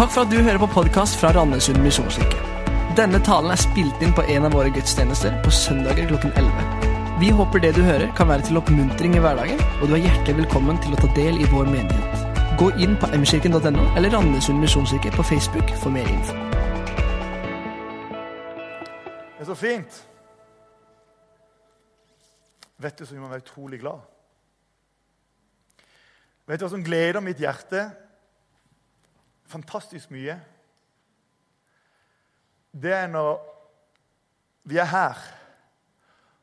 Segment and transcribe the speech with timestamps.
[0.00, 2.38] Takk for at du hører på podkast fra Randesund misjonskirke.
[2.96, 6.86] Denne talen er spilt inn på en av våre gudstjenester på søndager klokken 11.
[7.20, 10.38] Vi håper det du hører, kan være til oppmuntring i hverdagen, og du er hjertelig
[10.38, 12.24] velkommen til å ta del i vår menighet.
[12.56, 16.40] Gå inn på mkirken.no eller Randesund misjonskirke på Facebook for mer info.
[19.36, 20.02] Det er så fint.
[22.80, 24.12] Vet du så gjør være utrolig glad?
[26.48, 27.90] Vet du hva som gleder mitt hjerte
[29.50, 30.36] fantastisk mye?
[32.72, 33.40] Det er når
[34.70, 35.18] vi er her,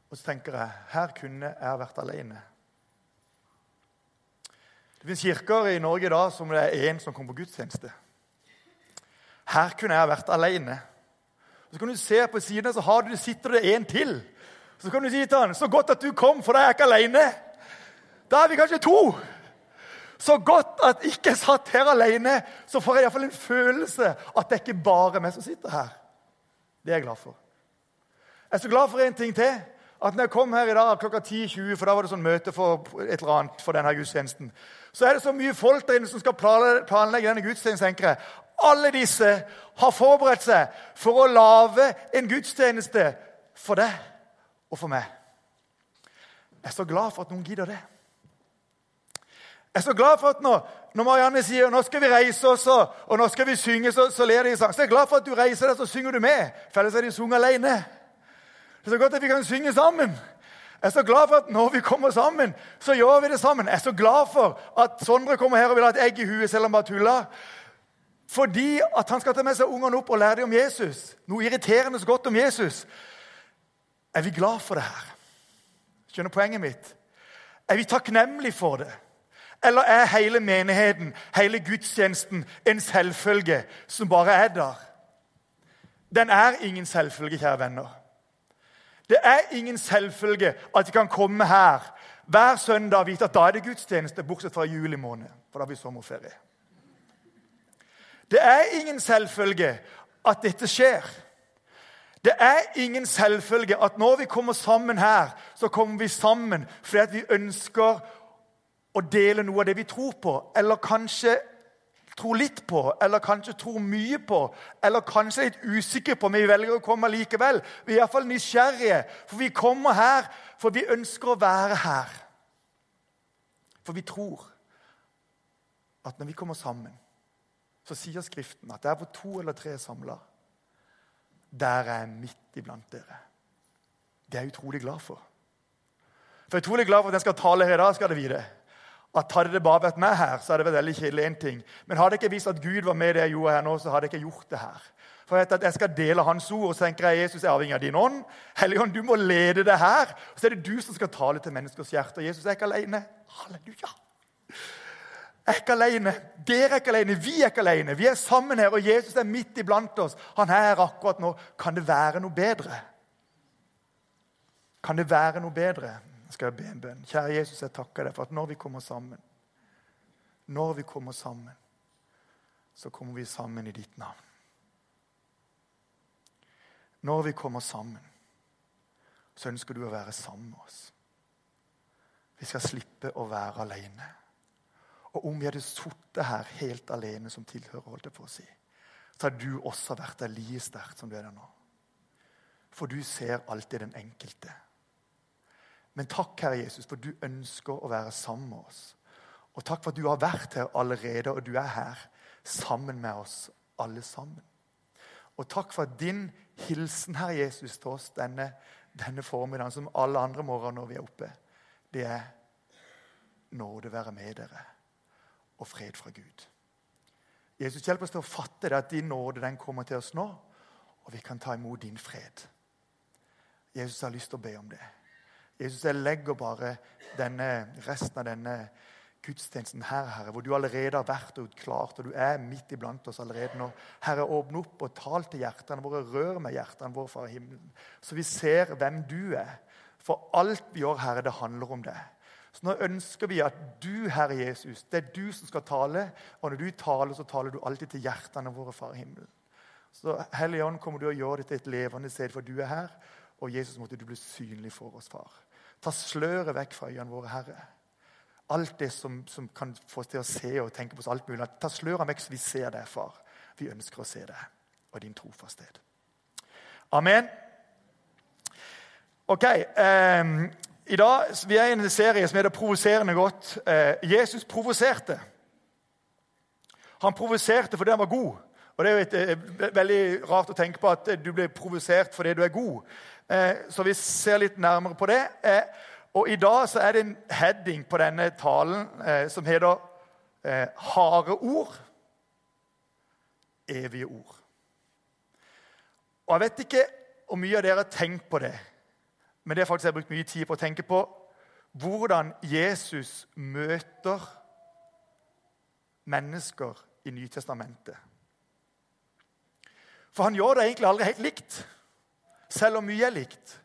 [0.10, 2.42] og så tenker jeg her kunne jeg vært alene.
[4.98, 7.92] Det finnes kirker i Norge i dag som det er én som kommer på gudstjeneste.
[9.48, 10.80] Her kunne jeg vært alene.
[11.68, 14.18] Og så kan du se på siden, så har du, sitter det en til.
[14.80, 16.76] Så kan du si til han, 'Så godt at du kom, for da er jeg
[16.76, 17.34] ikke alene.'
[18.32, 19.16] Da er vi kanskje to.
[20.18, 24.50] Så godt at jeg ikke satt her alene, så får jeg iallfall en følelse at
[24.50, 25.90] det er ikke bare meg som sitter her.
[26.86, 27.36] Det er jeg glad for.
[28.52, 29.62] Jeg er så glad for en ting til.
[30.06, 32.52] At når jeg kom her i dag klokka 10.20, for da var det sånn møte
[32.54, 34.52] for et eller annet for denne gudstjenesten,
[34.94, 38.14] så er det så mye folk der inne som skal planlegge denne gudstjenesten.
[38.64, 39.32] Alle disse
[39.78, 43.10] har forberedt seg for å lage en gudstjeneste
[43.58, 43.94] for deg
[44.70, 45.06] og for meg.
[46.62, 47.80] Jeg er så glad for at noen gidder det.
[49.78, 52.64] Jeg er så glad for at når, når Marianne sier nå skal vi reise oss
[52.74, 54.74] og, og nå skal vi synge, så, så ler de i sang.
[54.74, 56.50] Så jeg er glad for at du reiser deg, så synger du med.
[56.74, 57.76] For ellers er de sunget alene.
[58.82, 60.18] Det er så godt at vi kan synge sammen.
[60.82, 63.70] Jeg er så glad for at når vi kommer sammen, så gjør vi det sammen.
[63.70, 66.26] Jeg er så glad for at Sondre kommer her og vil ha et egg i
[66.26, 67.24] huet selv om han bare tuller.
[68.30, 71.12] Fordi at han skal ta med seg ungene opp og lære dem om Jesus.
[71.30, 72.88] Noe irriterende så godt om Jesus.
[74.10, 75.10] Er vi glad for det her?
[76.10, 76.96] Skjønner poenget mitt?
[77.70, 78.96] Er vi takknemlige for det?
[79.68, 84.74] Eller er hele menigheten, hele gudstjenesten, en selvfølge som bare er der?
[86.16, 88.00] Den er ingen selvfølge, kjære venner.
[89.10, 91.98] Det er ingen selvfølge at vi kan komme her
[92.28, 95.66] hver søndag og vite at da er det gudstjeneste, bortsett fra juli måned, for da
[95.66, 96.32] vi sommerferie.
[98.32, 99.80] Det er ingen selvfølge
[100.26, 101.02] at dette skjer.
[102.26, 107.18] Det er ingen selvfølge at når vi kommer sammen her, så kommer vi sammen fordi
[107.18, 108.00] vi ønsker
[108.98, 111.38] å dele noe av det vi tror på, eller kanskje
[112.18, 114.40] tror litt på, eller kanskje tror mye på,
[114.84, 117.60] eller kanskje litt usikker på, men vi velger å komme likevel.
[117.86, 122.16] Vi er iallfall nysgjerrige, for vi kommer her for vi ønsker å være her.
[123.86, 124.42] For vi tror
[126.08, 126.96] at når vi kommer sammen,
[127.88, 130.18] så sier Skriften at det er hvor to eller tre er samla,
[131.48, 133.22] der er jeg midt iblant dere.
[134.28, 135.22] Det er jeg utrolig glad for.
[136.48, 137.96] For jeg er utrolig glad for at jeg skal tale her i dag.
[137.96, 138.42] skal det vite.
[139.16, 141.62] At Hadde det bare vært meg her, så hadde det vært veldig kjedelig en ting.
[141.88, 143.78] Men hadde jeg ikke visst at Gud var med i det jeg gjorde her nå,
[143.78, 144.90] så hadde jeg ikke gjort det her.
[145.28, 147.76] For jeg at jeg skal dele Hans ord, og så tenker jeg Jesus er avhengig
[147.76, 148.22] av din ånd.
[148.56, 150.14] Helligånd, du må lede det her.
[150.34, 153.04] Og så er det du som skal tale til menneskers Og Jesus er ikke alene.
[153.28, 153.92] Halleluja.
[155.48, 156.14] Jeg er ikke alene.
[156.48, 157.16] Dere er ikke alene.
[157.24, 157.98] Vi er ikke alene.
[157.98, 160.16] Vi er sammen her, og Jesus er midt iblant oss.
[160.38, 161.34] Han er her akkurat nå.
[161.60, 162.80] Kan det være noe bedre?
[164.84, 165.98] Kan det være noe bedre?
[166.34, 167.06] Skal jeg be en bønn.
[167.08, 169.22] Kjære Jesus, jeg takker deg for at når vi kommer sammen,
[170.48, 171.56] når vi kommer sammen,
[172.78, 174.24] så kommer vi sammen i ditt navn.
[177.08, 178.04] Når vi kommer sammen,
[179.36, 180.78] så ønsker du å være sammen med oss.
[182.38, 184.08] Vi skal slippe å være alene.
[185.16, 188.46] Og om vi hadde sittet her helt alene som tilhører, holdt jeg på å si,
[189.18, 191.46] så hadde du også vært der like sterkt som du er der nå.
[192.78, 194.54] For du ser alltid den enkelte.
[195.98, 198.82] Men takk, Herre Jesus, for du ønsker å være sammen med oss.
[199.58, 202.04] Og takk for at du har vært her allerede, og du er her
[202.46, 203.48] sammen med oss
[203.82, 204.44] alle sammen.
[205.38, 206.28] Og takk for at din
[206.68, 208.52] hilsen, Herre Jesus, til oss denne,
[208.94, 211.32] denne formiddagen, som alle andre morgener når vi er oppe,
[211.94, 212.28] det er
[213.58, 214.62] nåde være med dere
[215.58, 216.46] og fred fra Gud.
[217.60, 220.28] Jesus, hjelp oss til å fatte det at din nåde den kommer til oss nå,
[221.08, 222.46] og vi kan ta imot din fred.
[223.74, 224.84] Jesus har lyst til å be om det.
[225.58, 226.76] Jesus, jeg legger bare
[227.18, 227.50] denne,
[227.88, 228.58] resten av denne
[229.26, 233.08] gudstjenesten her, Herre, hvor du allerede har vært og klart, og du er midt iblant
[233.10, 233.70] oss allerede nå.
[234.06, 238.16] Herre, åpne opp og tal til hjertene våre, rør med hjertene våre fra himmelen, så
[238.16, 239.58] vi ser hvem du er.
[240.04, 241.98] For alt vi gjør, Herre, det handler om det.
[242.58, 246.08] Så nå ønsker vi at du, Herre Jesus, det er du som skal tale.
[246.42, 249.30] Og når du taler, så taler du alltid til hjertene våre fra himmelen.
[249.94, 252.96] Så Hellige Ånd, kommer du og gjør dette et levende sted, for du er her.
[253.42, 255.30] Og Jesus, måtte du bli synlig for oss, far.
[255.82, 257.58] Ta sløret vekk fra øynene våre, Herre.
[258.50, 261.28] Alt det som, som, kan få oss til å se og tenke på oss alt
[261.28, 261.46] mulig.
[261.62, 263.18] Ta sløret vekk så vi ser deg, far.
[263.58, 264.46] Vi ønsker å se deg
[264.92, 265.82] og din trofasthet.
[266.96, 267.28] Amen.
[269.28, 269.44] Ok.
[269.44, 270.26] Eh,
[270.88, 273.58] I dag vi er i en serie som heter 'Provoserende godt'.
[273.68, 275.20] Eh, Jesus provoserte.
[277.02, 278.36] Han provoserte fordi han var god.
[278.78, 282.16] Og Det er jo et, eh, veldig rart å tenke på at du blir provosert
[282.16, 282.82] fordi du er god.
[283.30, 285.20] Eh, så vi ser litt nærmere på det.
[285.44, 285.62] Eh,
[286.14, 289.76] og I dag så er det en heading på denne talen eh, som heter
[290.76, 291.76] 'Harde ord,
[293.68, 294.36] evige ord'.
[296.28, 296.86] Og Jeg vet ikke
[297.28, 298.60] hvor mye av dere har tenkt på det,
[299.44, 301.00] men det har faktisk jeg har brukt mye tid på å tenke på
[301.72, 304.20] hvordan Jesus møter
[306.06, 307.98] mennesker i Nytestamentet.
[310.12, 311.68] For han gjør det egentlig aldri helt likt,
[312.50, 313.58] selv om mye er likt.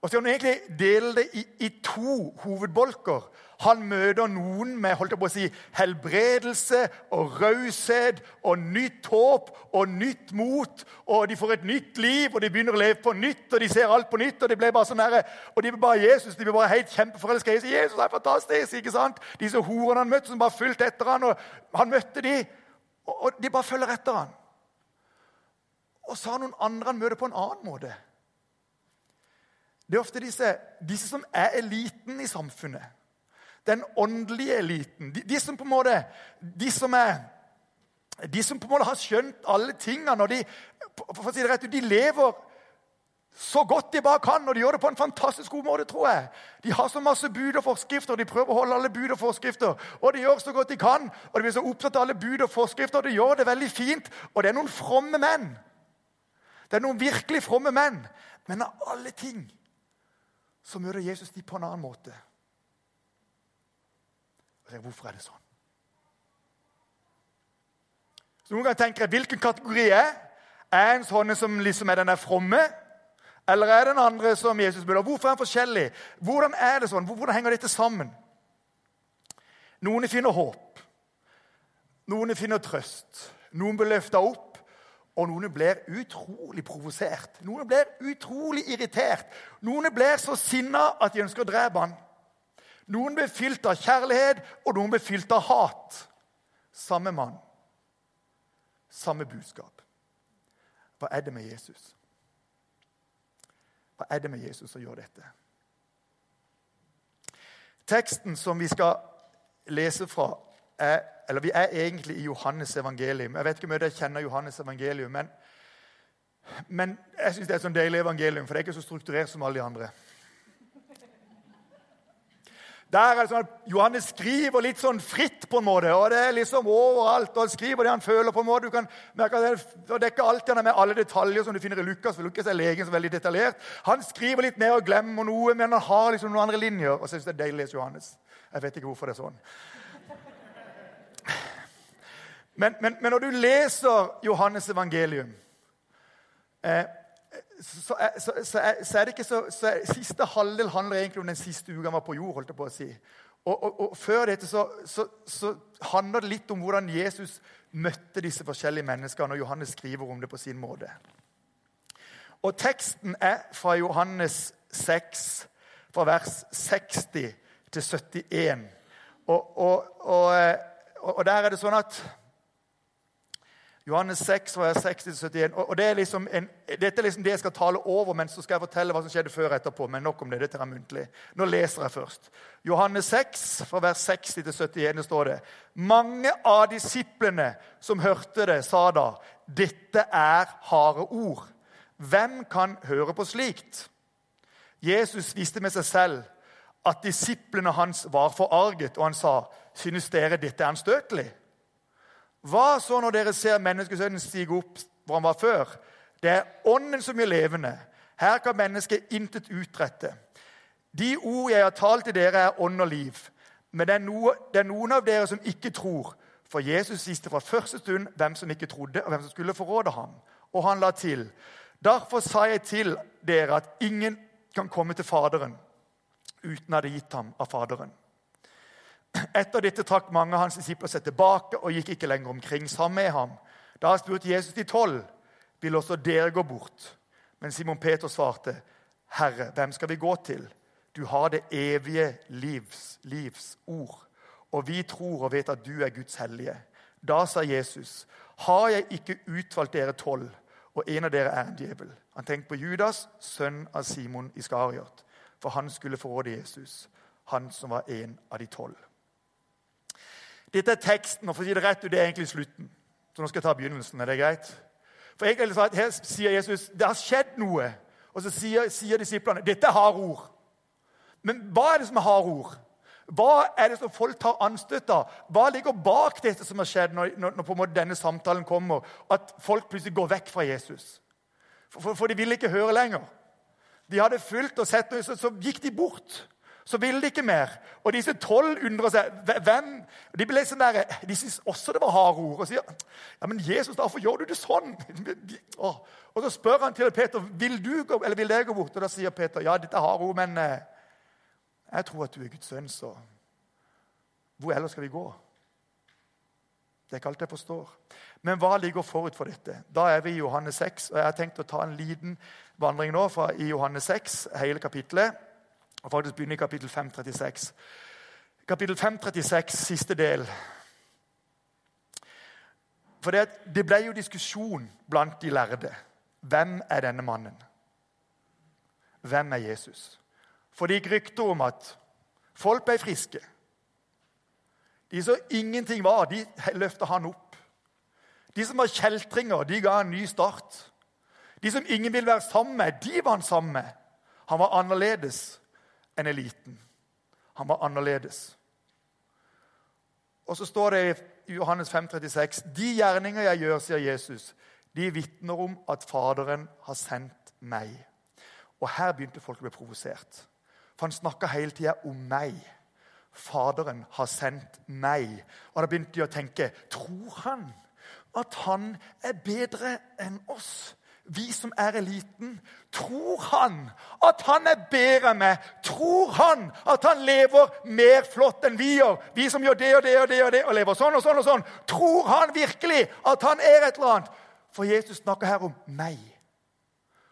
[0.00, 3.26] Og så kan du egentlig dele det i, i, to hovedbolker.
[3.60, 9.50] Han møter noen med holdt jeg på å si, helbredelse og raushet og nytt håp
[9.76, 10.86] og nytt mot.
[11.04, 13.68] Og de får et nytt liv, og de begynner å leve på nytt, og de
[13.68, 14.40] ser alt på nytt.
[14.40, 15.20] Og de blir bare sånn her,
[15.52, 17.60] og de blir bare Jesus, de blir bare helt kjempeforelska.
[17.60, 19.20] Jesus er fantastisk, ikke sant?
[19.42, 22.38] Disse horene han møtte, som bare fulgte etter han, og Han møtte de,
[23.06, 24.32] og de bare følger etter han.
[26.08, 27.92] Og så har noen andre han møter på en annen måte.
[29.90, 30.54] Det er ofte disse,
[30.88, 32.84] disse som er eliten i samfunnet.
[33.66, 35.10] Den åndelige eliten.
[35.14, 35.96] De, de som på en måte,
[36.40, 37.16] de som er
[38.32, 40.22] de som på en måte har skjønt alle tingene.
[40.22, 40.44] og de,
[41.14, 42.32] for å si det rett, de lever
[43.36, 45.84] så godt de bare kan, og de gjør det på en fantastisk god måte.
[45.84, 46.28] tror jeg.
[46.64, 49.18] De har så masse bud og forskrifter, og de prøver å holde alle bud og
[49.18, 49.74] forskrifter.
[50.00, 52.42] Og de gjør så godt de kan, og de blir så opptatt av alle bud
[52.42, 54.10] og forskrifter, og de gjør det veldig fint.
[54.34, 55.48] Og det er noen fromme menn.
[56.70, 58.02] Det er noen virkelig fromme menn.
[58.48, 59.46] Men av alle ting
[60.70, 62.14] så møter Jesus de på en annen måte.
[64.64, 65.46] Og tenker, Hvorfor er det sånn?
[68.44, 70.08] Så Noen ganger tenker jeg hvilken kategori er
[70.70, 72.60] Er en sånn som liksom er den der fromme?
[73.50, 75.02] Eller er det den andre som Jesus møter?
[75.02, 75.88] Hvorfor er han forskjellig?
[76.22, 77.08] Hvordan er det sånn?
[77.08, 78.12] Hvordan henger dette sammen?
[79.82, 80.78] Noen finner håp.
[82.06, 83.32] Noen finner trøst.
[83.58, 84.49] Noen blir løfta opp.
[85.18, 87.40] Og noen blir utrolig provosert.
[87.44, 89.26] Noen blir utrolig irritert.
[89.60, 91.96] Noen blir så sinna at de ønsker å drepe han.
[92.90, 95.98] Noen blir fylt av kjærlighet, og noen blir fylt av hat.
[96.72, 97.36] Samme mann,
[98.88, 99.82] samme budskap.
[100.98, 101.94] Hva er det med Jesus?
[103.96, 105.26] Hva er det med Jesus som gjør dette?
[107.86, 108.96] Teksten som vi skal
[109.66, 110.32] lese fra,
[110.80, 111.00] er
[111.30, 113.36] eller vi er egentlig i Johannes evangelium.
[113.36, 115.28] Jeg vet ikke om dere kjenner Johannes evangelium, men,
[116.68, 119.30] men jeg syns det er et sånn deilig evangelium, for det er ikke så strukturert
[119.30, 119.90] som alle de andre.
[122.90, 126.18] Der er det sånn at Johannes skriver litt sånn fritt, på en måte, og det
[126.18, 127.30] er liksom overalt.
[127.36, 128.32] og Han skriver det han føler.
[128.34, 128.66] på en måte.
[128.66, 131.60] Du kan merke at det, er ikke alltid han er med alle detaljer som du
[131.62, 132.16] finner i Lukas.
[132.16, 133.62] for Lukas er legen så veldig detaljert.
[133.86, 136.98] Han skriver litt ned og glemmer noe, men han har liksom noen andre linjer.
[136.98, 138.16] og så synes det er deilig å lese Johannes.
[138.52, 139.38] Jeg vet ikke hvorfor det er sånn.
[142.60, 145.30] Men, men, men, når du leser Johannes evangelium,
[146.64, 146.84] eh,
[147.60, 151.36] så, så, så, så, er det ikke så, så Siste halvdel handler egentlig om den
[151.36, 152.34] siste uka han var på jord.
[152.34, 152.88] holdt jeg på å si.
[153.44, 155.54] Og, og, og Før dette så,
[155.92, 157.38] handler det litt om hvordan Jesus
[157.70, 160.92] møtte disse forskjellige menneskene, og Johannes skriver om det på sin måte.
[162.42, 165.26] Og Teksten er fra Johannes 6,
[165.94, 167.32] fra vers 60
[167.72, 168.68] til 71.
[169.26, 169.84] Og, og,
[171.00, 172.04] og der er det sånn at
[173.86, 175.54] Johannes 6, vers 60-71.
[175.54, 178.42] og det er liksom en, Dette er liksom det jeg skal tale over, men så
[178.42, 179.86] skal jeg fortelle hva som skjedde før og etterpå.
[179.86, 180.40] Men nok om det.
[180.40, 181.06] Dette er muntlig.
[181.34, 182.30] Nå leser jeg først.
[182.66, 185.38] Johannes 6, fra vers 60 til 71 står det.
[185.74, 189.14] Mange av disiplene som hørte det, sa da,
[189.48, 191.48] 'Dette er harde ord'.
[191.96, 193.88] Hvem kan høre på slikt?
[194.82, 196.22] Jesus visste med seg selv
[196.86, 199.42] at disiplene hans var forarget, og han sa,
[199.74, 201.39] 'Synes dere dette er anstøtelig?'
[202.42, 205.76] Hva så når dere ser menneskesønnen stige opp hvor han var før?
[206.22, 207.78] Det er Ånden som gjør levende.
[208.20, 210.14] Her kan mennesket intet utrette.
[210.98, 213.16] De ord jeg har talt til dere, er ånd og liv.
[213.72, 216.14] Men det er, noe, det er noen av dere som ikke tror.
[216.50, 219.90] For Jesus viste fra første stund hvem som ikke trodde, og hvem som skulle forråde
[219.94, 220.16] ham.
[220.52, 221.30] Og han la til.:
[221.84, 224.18] Derfor sa jeg til dere at ingen
[224.54, 225.56] kan komme til Faderen
[226.44, 227.92] uten at det gitt ham av Faderen.
[229.34, 233.02] Etter dette trakk mange av hans disipler seg tilbake og gikk ikke lenger omkring sammen
[233.02, 233.32] med ham.
[233.82, 235.02] Da spurte Jesus de tolv,
[235.60, 236.96] vil også dere gå bort?
[237.40, 238.54] Men Simon Peter svarte,
[239.18, 240.48] Herre, hvem skal vi gå til?
[240.96, 244.06] Du har det evige livs, livs ord.
[244.52, 246.56] Og vi tror og vet at du er Guds hellige.
[247.08, 250.30] Da sa Jesus, 'Har jeg ikke utvalgt dere tolv,
[250.74, 255.04] og en av dere er en djevel?' Han tenkte på Judas, sønn av Simon Iskariot,
[255.38, 256.88] for han skulle forråde Jesus,
[257.24, 258.76] han som var en av de tolv.
[260.54, 262.70] Dette er teksten, og for å si det rett det er egentlig slutten.
[263.14, 264.00] Så nå skal jeg ta begynnelsen.
[264.00, 264.50] Er det greit?
[265.18, 267.68] For egentlig så Her sier Jesus det har skjedd noe.
[268.14, 270.26] Og så sier, sier disiplene dette er harde ord.
[271.22, 272.56] Men hva er det som er harde ord?
[273.10, 275.10] Hva er det som folk tar anstøt av?
[275.34, 278.86] Hva ligger bak dette som har skjedd når, når, når denne samtalen kommer?
[279.10, 281.00] At folk plutselig går vekk fra Jesus.
[281.70, 283.02] For, for, for de ville ikke høre lenger.
[283.90, 286.22] De hadde fulgt og sett noe, så, så gikk de bort.
[286.64, 287.52] Så ville de ikke mer.
[287.84, 289.12] Og disse tolv undrer seg.
[289.44, 289.70] hvem?
[290.18, 292.40] De ble sånn der, de syntes også det var harde ord.
[292.40, 294.76] Og sier ja, men Jesus, hvorfor gjør du det sånn?
[296.10, 298.74] Og så spør han til Peter vil du gå, eller vil jeg gå bort.
[298.74, 300.58] Og da sier Peter ja, dette er harde ord, men eh,
[301.72, 302.94] jeg tror at du er Guds sønn, så
[304.40, 305.04] hvor ellers skal vi gå?
[306.90, 307.68] Det er ikke alt jeg forstår.
[308.26, 309.60] Men hva ligger forut for dette?
[309.70, 312.16] Da er vi i Johannes 6, og jeg har tenkt å ta en liten
[312.58, 315.14] vandring nå fra i Johannes 6, hele kapittelet,
[315.82, 317.54] og faktisk begynne i kapittel 536.
[318.48, 320.30] Kapittel 536, siste del.
[323.02, 325.74] For det, det ble jo diskusjon blant de lærde.
[326.20, 327.36] Hvem er denne mannen?
[329.00, 330.00] Hvem er Jesus?
[330.52, 331.78] For det gikk rykter om at
[332.34, 333.20] folk ble friske.
[334.90, 337.36] De som ingenting var, de løfta han opp.
[338.36, 340.72] De som var kjeltringer, de ga en ny start.
[341.42, 343.64] De som ingen ville være sammen med, de var han sammen med.
[344.28, 345.39] Han var annerledes
[346.00, 346.58] enn eliten.
[347.38, 348.36] Han var annerledes.
[350.26, 350.82] Og så står det
[351.26, 354.34] i Johannes 5, 36, De gjerninger jeg gjør, sier Jesus,
[354.76, 357.72] de vitner om at Faderen har sendt meg.
[358.60, 360.22] Og her begynte folk å bli provosert.
[360.76, 362.36] For han snakka hele tida om meg.
[363.12, 365.18] Faderen har sendt meg.
[365.54, 367.48] Og da begynte de å tenke Tror han
[368.16, 368.74] at han
[369.06, 370.76] er bedre enn oss?
[371.10, 372.36] Vi som er eliten.
[372.72, 373.56] Tror han
[374.06, 375.48] at han er bedre enn meg?
[375.66, 379.00] Tror han at han lever mer flott enn vi gjør?
[379.16, 381.18] Vi som gjør det og det og det og det og lever sånn og sånn
[381.18, 381.46] og sånn.
[381.70, 384.12] Tror han virkelig at han er et eller annet?
[384.54, 385.98] For Jesus snakker her om meg.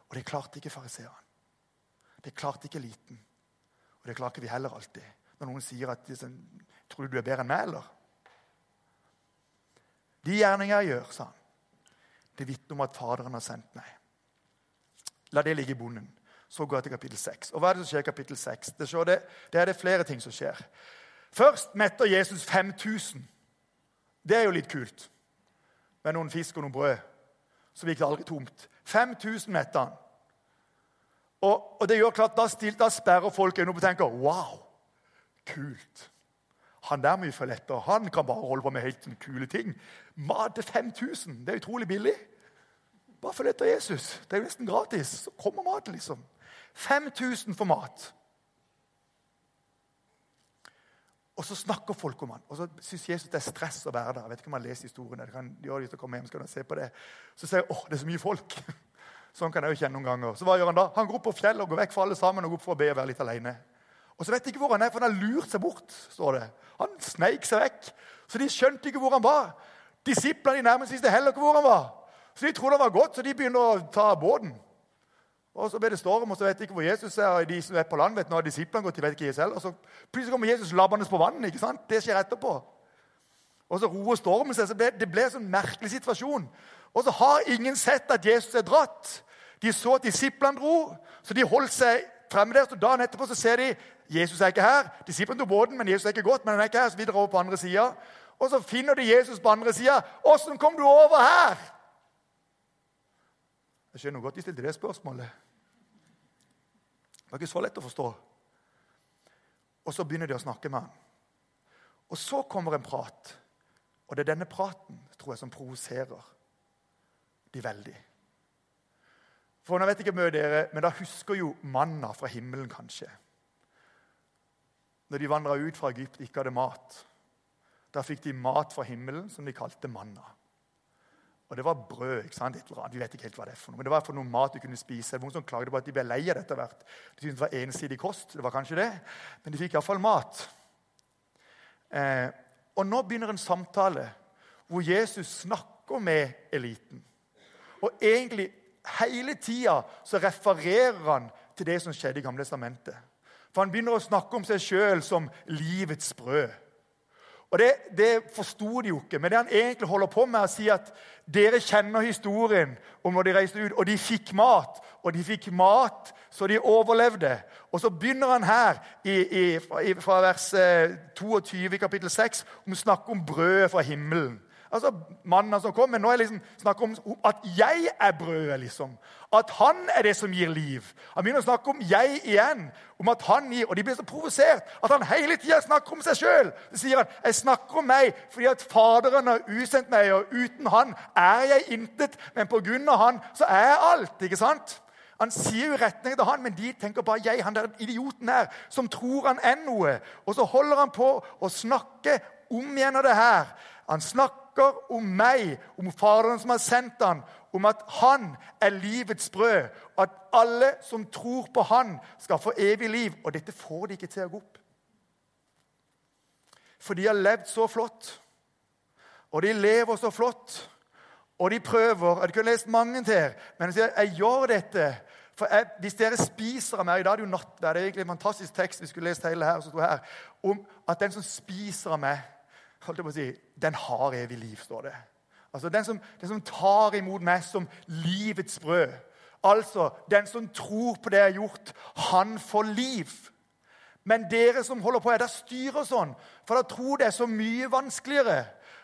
[0.09, 1.27] Og det klarte ikke fariseeren.
[2.23, 3.19] Det klarte ikke eliten.
[4.03, 5.15] Og det klarer ikke vi heller alltid.
[5.39, 6.39] Når noen sier at sånn,
[6.89, 7.85] 'Tror du du er bedre enn meg', eller?
[10.25, 11.38] De gjerninger jeg gjør, sa han,
[12.39, 13.89] det vitner om at Faderen har sendt meg.
[15.33, 16.07] La det ligge i bonden.
[16.49, 17.51] Så går jeg til kapittel 6.
[17.53, 18.71] Og hva er det som skjer i kapittel 6?
[18.79, 19.19] Det, det,
[19.53, 20.57] det er det flere ting som skjer.
[21.33, 23.29] Først metter Jesus 5000.
[24.29, 25.11] Det er jo litt kult.
[26.05, 26.97] Med noen fisk og noen brød.
[27.75, 28.69] Så gikk det aldri tomt.
[28.89, 29.97] 5000 metter han.
[31.45, 34.57] Og, og det gjør klart, da, stil, da sperrer folk øynene opp og tenker Wow,
[35.47, 36.09] kult.
[36.89, 37.79] Han der må vi følge etter.
[37.87, 39.75] Han kan bare holde på med helt kule ting.
[40.19, 41.47] Mat til 5000.
[41.47, 42.15] Det er utrolig billig.
[43.23, 44.17] Bare følg etter Jesus.
[44.27, 45.07] Det er jo nesten gratis.
[45.27, 46.25] Så kommer maten, liksom.
[46.75, 48.09] 5000 for mat.
[51.39, 54.17] Og så snakker folk om han, og så syns Jesus det er stress å være
[54.17, 54.25] der.
[54.25, 55.21] Jeg vet ikke om han lest historien.
[55.23, 56.89] Det kan gjøre det, komme hjem, skal se på det.
[57.39, 58.57] Så sier jeg åh, det er så mye folk.
[59.39, 60.35] Sånn kan jeg jo kjenne noen ganger.
[60.35, 60.89] Så hva gjør Han da?
[60.97, 62.75] Han går opp på fjellet og går vekk fra alle sammen og går opp for
[62.75, 63.55] å be og være litt alene.
[64.19, 65.95] Og så vet de ikke hvor han er, for han har lurt seg bort.
[66.11, 66.47] står det.
[66.81, 67.93] Han sneik seg vekk.
[68.27, 69.53] Så de skjønte ikke hvor han var.
[70.09, 71.85] Disiplene de nærmest visste heller ikke hvor han var.
[72.35, 74.55] Så de trodde han var gått, så de begynner å ta båten.
[75.59, 77.27] Og Så ble det storm, og så vet de ikke hvor Jesus er.
[77.27, 79.55] og de som er på land, vet når disiplene går, de vet ikke selv.
[79.55, 79.73] Og så
[80.13, 81.47] plutselig kommer Jesus labbende på vannet.
[81.47, 81.81] ikke sant?
[81.91, 82.63] Det skjer etterpå.
[83.69, 84.69] Og så roer stormen seg.
[84.69, 86.49] så ble, Det ble en sånn merkelig situasjon.
[86.95, 89.25] Og så har ingen sett at Jesus er dratt.
[89.63, 92.65] De så at disiplene dro, så de holdt seg fremme der.
[92.69, 93.75] så Dagen etterpå så ser de
[94.11, 94.89] Jesus er ikke her.
[95.07, 96.45] Disiplene tok båten, men Jesus er ikke gått.
[96.45, 97.93] men han er ikke her, så vi drar over på andre sida.
[98.39, 100.01] Og så finner de Jesus på andre sida.
[100.25, 101.75] 'Åssen kom du over her?'
[103.93, 105.31] Jeg skjønner godt de stilte det spørsmålet.
[107.25, 108.15] Det var ikke så lett å forstå.
[109.85, 110.91] Og så begynner de å snakke med ham.
[112.09, 113.39] Og så kommer en prat.
[114.09, 116.29] Og det er denne praten tror jeg, som provoserer
[117.53, 117.97] de veldig.
[119.69, 123.09] For nå vet jeg ikke med dere, men Da husker jo manna fra himmelen, kanskje.
[125.09, 127.05] Når de vandra ut fra Egypt ikke hadde mat.
[127.99, 130.23] Da fikk de mat fra himmelen som de kalte manna.
[131.49, 132.25] Og Det var brød.
[132.25, 132.57] ikke sant?
[132.57, 132.95] Et eller annet.
[132.95, 133.79] Vi vet ikke helt hva det er for noe.
[133.79, 135.19] Men det var for noe mat de kunne spise.
[135.19, 136.85] Noen som klagde på at de ble lei av det etter hvert.
[137.17, 138.37] De syntes det var ensidig kost.
[138.37, 138.91] Det var kanskje det.
[139.43, 140.43] Men de fikk iallfall mat.
[141.91, 142.29] Eh,
[142.77, 144.05] og nå begynner en samtale
[144.69, 147.03] hvor Jesus snakker med eliten.
[147.83, 148.51] Og egentlig
[149.01, 149.81] hele tida
[150.13, 152.95] refererer han til det som skjedde i Gamle testamentet.
[153.51, 156.53] For han begynner å snakke om seg sjøl som livets brød.
[157.51, 159.19] Og Det, det forsto de jo ikke.
[159.19, 160.91] Men det han egentlig holder på med, er å si at
[161.35, 162.75] dere kjenner historien
[163.05, 164.83] om når de reiste ut, og de fikk mat.
[165.03, 167.39] Og de fikk mat så de overlevde.
[167.73, 170.51] Og så begynner han her i, i, fra vers
[171.17, 174.39] 22 eh, i kapittel 6 om å snakke om brødet fra himmelen.
[174.73, 174.93] Altså
[175.25, 178.61] mannen som kom, men Nå er det liksom snakk om at jeg er brødet.
[178.61, 178.99] liksom.
[179.33, 180.85] At han er det som gir liv.
[181.15, 182.71] Han begynner å snakke om jeg igjen.
[182.99, 186.03] om at han gir, Og de blir så provosert at han hele tida snakker om
[186.03, 186.53] seg sjøl.
[186.73, 190.67] Så sier han jeg snakker om meg fordi at Faderen har usendt meg, og uten
[190.67, 192.19] han er jeg intet.
[192.35, 194.23] Men på grunn av han så er jeg alt.
[194.23, 194.81] ikke sant?
[195.21, 198.47] Han sier jo retning til han, men de tenker bare jeg, han der idioten her,
[198.69, 199.97] som tror han er noe.
[200.27, 201.09] Og så holder han på
[201.41, 202.21] å snakke
[202.51, 203.51] om igjen av det her.
[203.91, 207.23] Han snakker snakker om meg, om Faderen som har sendt han,
[207.53, 212.53] om at han er livets brød, og at alle som tror på han, skal få
[212.59, 213.13] evig liv.
[213.25, 214.59] Og dette får de ikke til å gå opp.
[216.79, 218.21] For de har levd så flott,
[219.31, 220.71] og de lever så flott,
[221.39, 222.23] og de prøver.
[222.23, 224.89] Jeg kunne lest mange til, men jeg sier jeg gjør dette.
[225.39, 227.77] For jeg, Hvis dere spiser av meg I dag er det jo nattverd.
[227.77, 228.81] Det er egentlig en fantastisk tekst.
[228.81, 229.99] vi skulle lest hele her, her,
[230.43, 232.19] Om at den som spiser av meg
[232.87, 233.29] holdt jeg på å si,
[233.61, 234.95] den har evig liv, står det.
[235.55, 237.69] Altså den som, den som tar imot meg som
[238.05, 238.93] livets brød.
[239.45, 241.73] Altså, den som tror på det jeg har gjort,
[242.11, 243.11] han får liv.
[244.05, 246.15] Men dere som holder på, der styrer sånn,
[246.47, 248.41] for da tror det er så mye vanskeligere.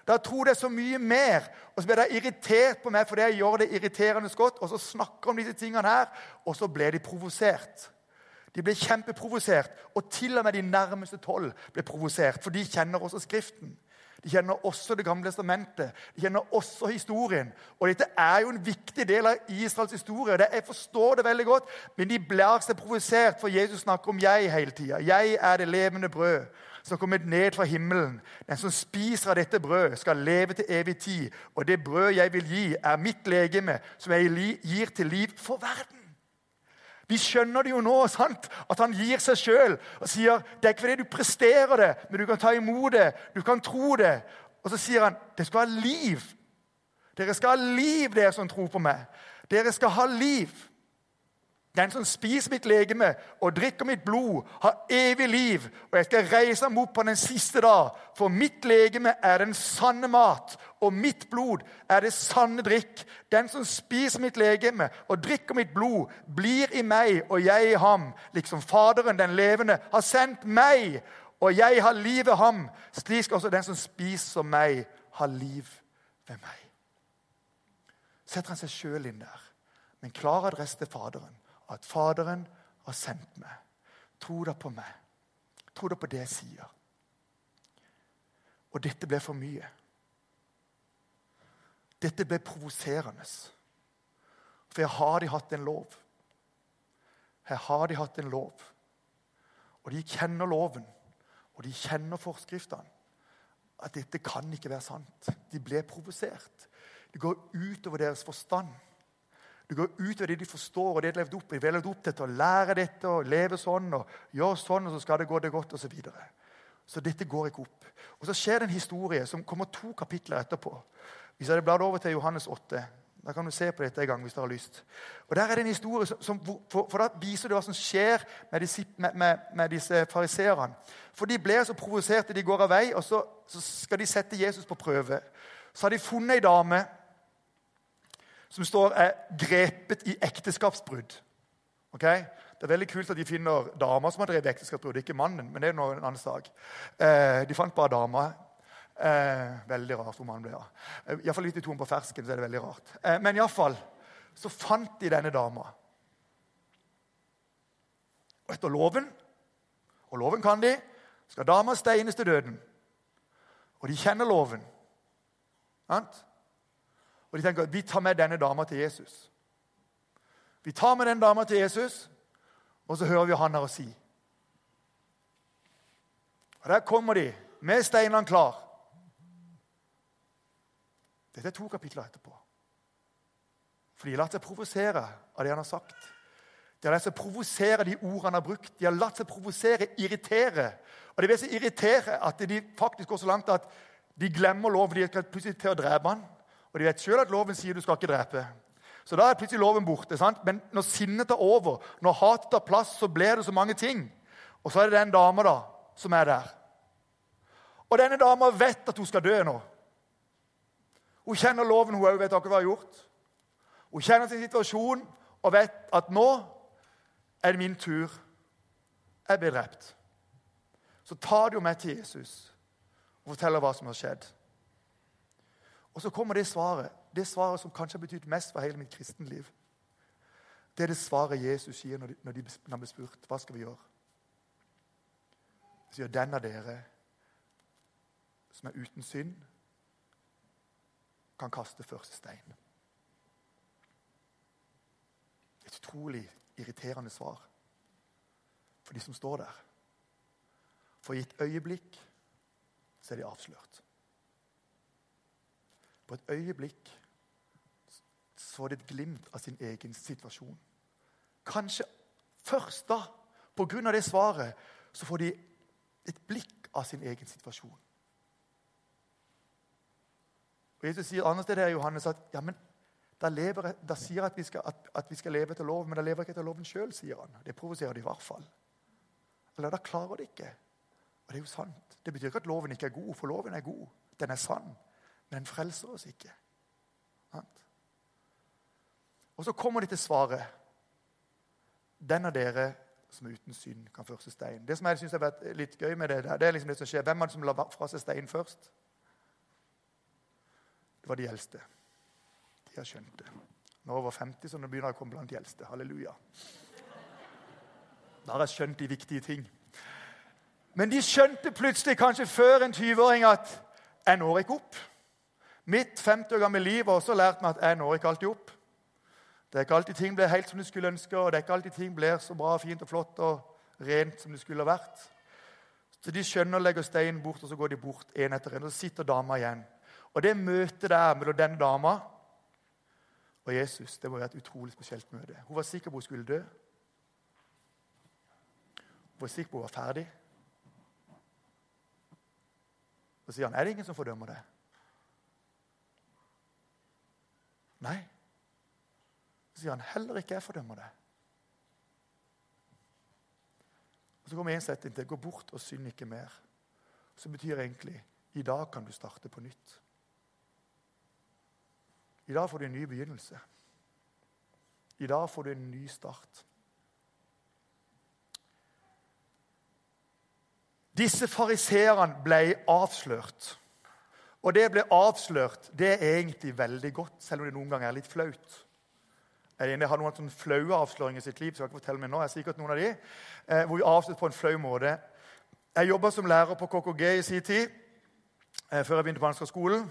[0.07, 1.47] Da tror det er så mye mer.
[1.75, 4.61] Og så blir de irritert på meg fordi jeg gjør det irriterende godt.
[4.61, 6.11] Og så snakker om disse tingene her,
[6.45, 7.89] og så blir de provosert.
[8.55, 9.73] De ble kjempeprovosert.
[9.97, 13.73] Og til og med de nærmeste tolv ble provosert, for de kjenner også Skriften.
[14.25, 15.93] De kjenner også Det gamle testamentet.
[16.16, 17.52] De kjenner også historien.
[17.81, 20.35] Og dette er jo en viktig del av Israels historie.
[20.35, 21.64] og jeg forstår det veldig godt,
[21.97, 24.99] men de blir seg provosert, for Jesus snakker om jeg hele tida.
[24.99, 26.47] Jeg er det levende brød
[26.85, 28.21] som kommer ned fra himmelen.
[28.49, 31.31] Den som spiser av dette brød, skal leve til evig tid.
[31.54, 35.57] Og det brød jeg vil gi, er mitt legeme, som jeg gir til liv for
[35.57, 36.04] verden.
[37.09, 38.49] Vi skjønner det jo nå, sant?
[38.71, 42.21] at han gir seg sjøl og sier det er ikke fordi du presterer det, men
[42.21, 44.23] du kan ta imot det, du kan tro det.
[44.64, 46.23] Og så sier han det skal ha liv.
[47.17, 49.05] Dere skal ha liv, dere som tror på meg.
[49.51, 50.51] Dere skal ha liv.
[51.77, 55.61] Den som spiser mitt legeme og drikker mitt blod, har evig liv,
[55.93, 57.91] og jeg skal reise ham opp på den siste dag.
[58.15, 63.03] For mitt legeme er den sanne mat, og mitt blod er det sanne drikk.
[63.33, 67.77] Den som spiser mitt legeme og drikker mitt blod, blir i meg og jeg i
[67.83, 71.03] ham, liksom Faderen, den levende, har sendt meg,
[71.41, 72.69] og jeg har liv ved ham.
[72.93, 74.85] Slik skal også den som spiser meg,
[75.19, 75.67] ha liv
[76.29, 76.61] ved meg.
[78.27, 79.49] Setter han seg sjøl inn der,
[80.01, 81.35] med en klar adresse til Faderen
[81.72, 82.46] at Faderen
[82.85, 83.57] har sendt meg.
[84.20, 84.92] Tro da på meg.
[85.74, 86.70] Tro da på det jeg sier.
[88.74, 89.66] Og dette ble for mye.
[92.03, 93.27] Dette ble provoserende.
[94.68, 95.94] For jeg har de hatt en lov.
[97.48, 98.64] Her har de hatt en lov.
[99.85, 100.85] Og de kjenner loven,
[101.55, 102.90] og de kjenner forskriftene.
[103.85, 105.29] At dette kan ikke være sant.
[105.53, 106.68] De ble provosert.
[107.12, 108.70] Det går utover deres forstand.
[109.68, 111.87] Det går ut av det de forstår og det de levd opp de Vi levd
[111.88, 115.29] opp til å lære dette og leve sånn og gjøre sånn, og så skal det
[115.29, 115.87] gå det godt osv.
[115.87, 116.27] Så, videre.
[116.87, 117.85] så dette går ikke opp.
[118.20, 120.74] Og Så skjer det en historie som kommer to kapitler etterpå.
[121.37, 122.85] Hvis jeg bladd over til Johannes 8,
[123.27, 124.85] da kan du se på dette en gang hvis du har lyst.
[125.29, 127.74] Og Der er det en historie som, som for, for, da viser det hva som
[127.74, 130.74] skjer med disse, med, med, med disse fariseerne.
[131.14, 134.40] For de ble så provoserte, de går av vei, og så, så skal de sette
[134.40, 135.20] Jesus på prøve.
[135.72, 136.85] Så har de funnet ei dame
[138.48, 141.16] som står er grepet i ekteskapsbrudd.
[141.94, 142.24] Okay?
[142.59, 145.50] Det er veldig kult at de finner damer som har drevet ekteskapsbrudd, ikke mannen.
[145.52, 146.50] men det er noe en annen sak.
[146.98, 148.35] Eh, de fant bare damer.
[148.94, 150.68] Eh, veldig rart hvor mannen ble av.
[151.09, 151.16] Ja.
[151.26, 152.24] Iallfall litt i tonen på fersken.
[152.24, 152.94] så er det veldig rart.
[153.02, 153.76] Eh, men iallfall
[154.35, 155.66] så fant de denne dama.
[158.46, 159.09] Og etter loven,
[160.11, 160.76] og loven kan de,
[161.28, 162.61] skal dama steines til døden.
[163.80, 164.62] Og de kjenner loven.
[165.90, 166.24] Sant?
[167.35, 169.31] Og de tenker vi tar med denne dama til Jesus.
[170.62, 172.11] Vi tar med den dama til Jesus,
[172.88, 173.88] og så hører vi han her å si.
[176.62, 178.61] Og Der kommer de med steinene klar.
[181.35, 182.31] Dette er to kapitler etterpå.
[183.99, 186.07] For de har latt seg provosere av det han har sagt.
[186.79, 188.70] De har latt seg provosere de ordene han har brukt.
[188.79, 190.70] De har latt seg provosere, irritere.
[191.16, 193.66] Og de blir så irritere at de faktisk går så langt at
[194.14, 194.94] de glemmer lov.
[194.94, 196.23] De skal plutselig til å drepe han.
[196.75, 198.43] Og de vet sjøl at loven sier du skal ikke drepe.
[199.05, 200.17] Så da er plutselig loven borte.
[200.19, 200.41] sant?
[200.45, 204.09] Men når sinnet tar over, når hatet tar plass, så blir det så mange ting.
[204.65, 205.61] Og så er det den dama da,
[205.97, 206.49] som er der.
[207.91, 209.61] Og denne dama vet at hun skal dø nå.
[211.25, 213.03] Hun kjenner loven, hun vet akkurat hva hun har gjort.
[213.93, 215.05] Hun kjenner sin situasjon
[215.43, 216.29] og vet at nå
[217.43, 218.11] er det min tur.
[219.29, 219.97] Jeg blir drept.
[221.05, 222.51] Så tar de jo med til Jesus
[223.25, 224.25] og forteller hva som har skjedd.
[225.94, 228.90] Og så kommer det svaret, det svaret som kanskje har betydd mest for hele mitt
[228.90, 229.46] kristenliv.
[230.76, 233.62] Det er det svaret Jesus sier når, de, når, han blir spurt hva skal vi
[233.62, 233.78] gjøre.
[235.87, 236.80] Han sier den av dere
[238.54, 239.35] som er uten synd,
[241.38, 242.54] kan kaste første stein.
[245.66, 246.22] Et utrolig
[246.59, 247.42] irriterende svar
[248.85, 249.64] for de som står der.
[251.00, 251.98] For i et øyeblikk
[253.00, 253.83] så er de avslørt.
[256.07, 256.90] På et øyeblikk
[258.37, 260.59] så det de et glimt av sin egen situasjon.
[261.47, 261.85] Kanskje
[262.45, 263.01] først da,
[263.57, 264.55] på grunn av det svaret,
[264.93, 265.31] så får de
[266.09, 267.81] et blikk av sin egen situasjon.
[270.81, 272.57] Og Jesus sier andre steder i Johannes at ja, men
[273.21, 276.23] da, lever, da sier at at, at vi skal leve etter loven, men da lever
[276.23, 277.38] ikke etter loven sjøl, sier han.
[277.45, 278.45] Det provoserer de i hvert fall.
[279.57, 280.51] Eller da klarer de ikke.
[281.25, 281.99] Og det er jo sant.
[282.05, 283.87] Det betyr ikke at loven ikke er god, for loven er god.
[284.21, 284.75] Den er sann.
[285.35, 286.31] Men frelser oss ikke.
[289.37, 290.44] Og så kommer de til svaret.
[291.99, 292.68] Den av dere
[293.11, 294.66] som er uten synd, kan første stein.
[294.66, 296.87] Det som jeg synes har vært litt gøy med det, det er liksom det som
[296.87, 297.03] skjer.
[297.07, 298.70] Hvem er det som la fra seg stein først?
[301.03, 301.61] Det var de eldste.
[302.70, 303.27] De har skjønt det.
[303.85, 305.66] Nå er jeg over 50, så nå begynner jeg å komme blant de eldste.
[305.70, 306.14] Halleluja.
[308.27, 309.47] Da har jeg skjønt de viktige ting.
[310.75, 313.61] Men de skjønte plutselig, kanskje før en 20-åring, at
[314.07, 314.83] jeg når ikke opp.
[315.64, 318.50] Mitt 50 år gamle liv har også lært meg at jeg når ikke alltid opp.
[319.53, 321.53] Det er ikke alltid ting blir helt som du skulle ønske, og det er ikke
[321.53, 325.05] alltid ting blir så bra, fint og flott og rent som det skulle ha vært.
[326.00, 328.66] Så De skjønner og legger steinen bort, og så går de bort en etter en.
[328.66, 329.62] Og så sitter dama igjen.
[330.14, 332.00] Og det møtet der mellom den dama
[333.44, 335.37] og Jesus det må være et utrolig spesielt møte.
[335.46, 336.38] Hun var sikker på hun skulle dø.
[339.14, 340.11] Hun var sikker på hun var ferdig.
[343.27, 344.54] Så sier han, 'Er det ingen som fordømmer det?'
[347.85, 348.01] Nei.
[349.53, 350.92] Så sier han, 'Heller ikke jeg fordømmer det'.
[354.25, 355.07] Og Så kommer en setning til.
[355.07, 356.40] 'Gå bort og synd ikke mer'.
[357.16, 359.81] Så betyr egentlig 'i dag kan du starte på nytt'.
[362.27, 363.38] I dag får du en ny begynnelse.
[364.99, 366.47] I dag får du en ny start.
[370.97, 373.61] Disse fariseerne ble avslørt.
[374.44, 377.96] Og det ble avslørt, det er egentlig veldig godt, selv om det noen ganger er
[377.96, 378.61] litt flaut.
[379.59, 381.54] Jeg har noen sånne flaue avsløringer i sitt liv.
[381.54, 382.88] så jeg kan fortelle meg nå, jeg er sikkert noen av de,
[383.48, 384.98] eh, hvor vi avslørt på en flau måte.
[385.76, 387.70] Jeg jobba som lærer på KKG i sin tid,
[388.72, 389.90] eh, før jeg begynte på Ansgar-skolen.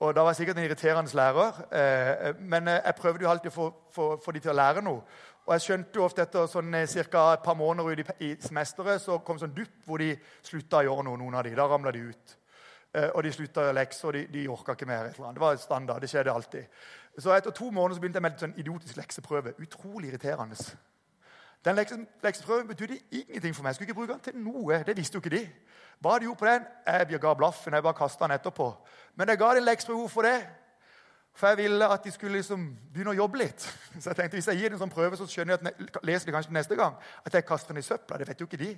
[0.00, 3.72] Og Da var jeg sikkert en irriterende lærer, eh, men jeg prøvde jo alltid å
[3.92, 5.02] få, få de til å lære noe.
[5.46, 6.72] Og jeg skjønte jo ofte etter sånn,
[7.10, 7.32] ca.
[7.32, 11.04] et par måneder ut i, semesteret så kom sånn dupp hvor de slutta å gjøre
[11.04, 11.18] noe.
[11.18, 11.54] noen av de.
[11.54, 12.36] Da ramla de ut.
[13.14, 15.12] Og de slutta lekse, og de, de orka ikke mer.
[15.16, 16.00] Det var standard.
[16.00, 16.64] Det skjedde alltid.
[17.18, 19.54] Så etter to måneder så begynte jeg med en sånn idiotisk lekseprøve.
[19.60, 20.56] Utrolig irriterende.
[21.64, 21.78] Den
[22.22, 23.70] lekseprøven betydde ingenting for meg.
[23.70, 24.82] Jeg skulle ikke bruke den til noe.
[24.86, 25.44] Det visste jo ikke de.
[26.02, 26.64] Hva de gjorde på den?
[26.86, 27.74] Jeg ga blaffen.
[27.74, 28.72] Jeg bare kasta den etterpå.
[29.14, 29.98] Men jeg ga dem lekseprøve.
[29.98, 30.40] Hvorfor det?
[31.34, 33.68] For jeg ville at de skulle liksom begynne å jobbe litt.
[34.00, 36.28] Så jeg tenkte, Hvis jeg gir dem en sånn prøve, så skjønner jeg at leser
[36.28, 38.18] de kanskje neste gang at jeg kaster den i søpla.
[38.20, 38.74] Det vet jo ikke de.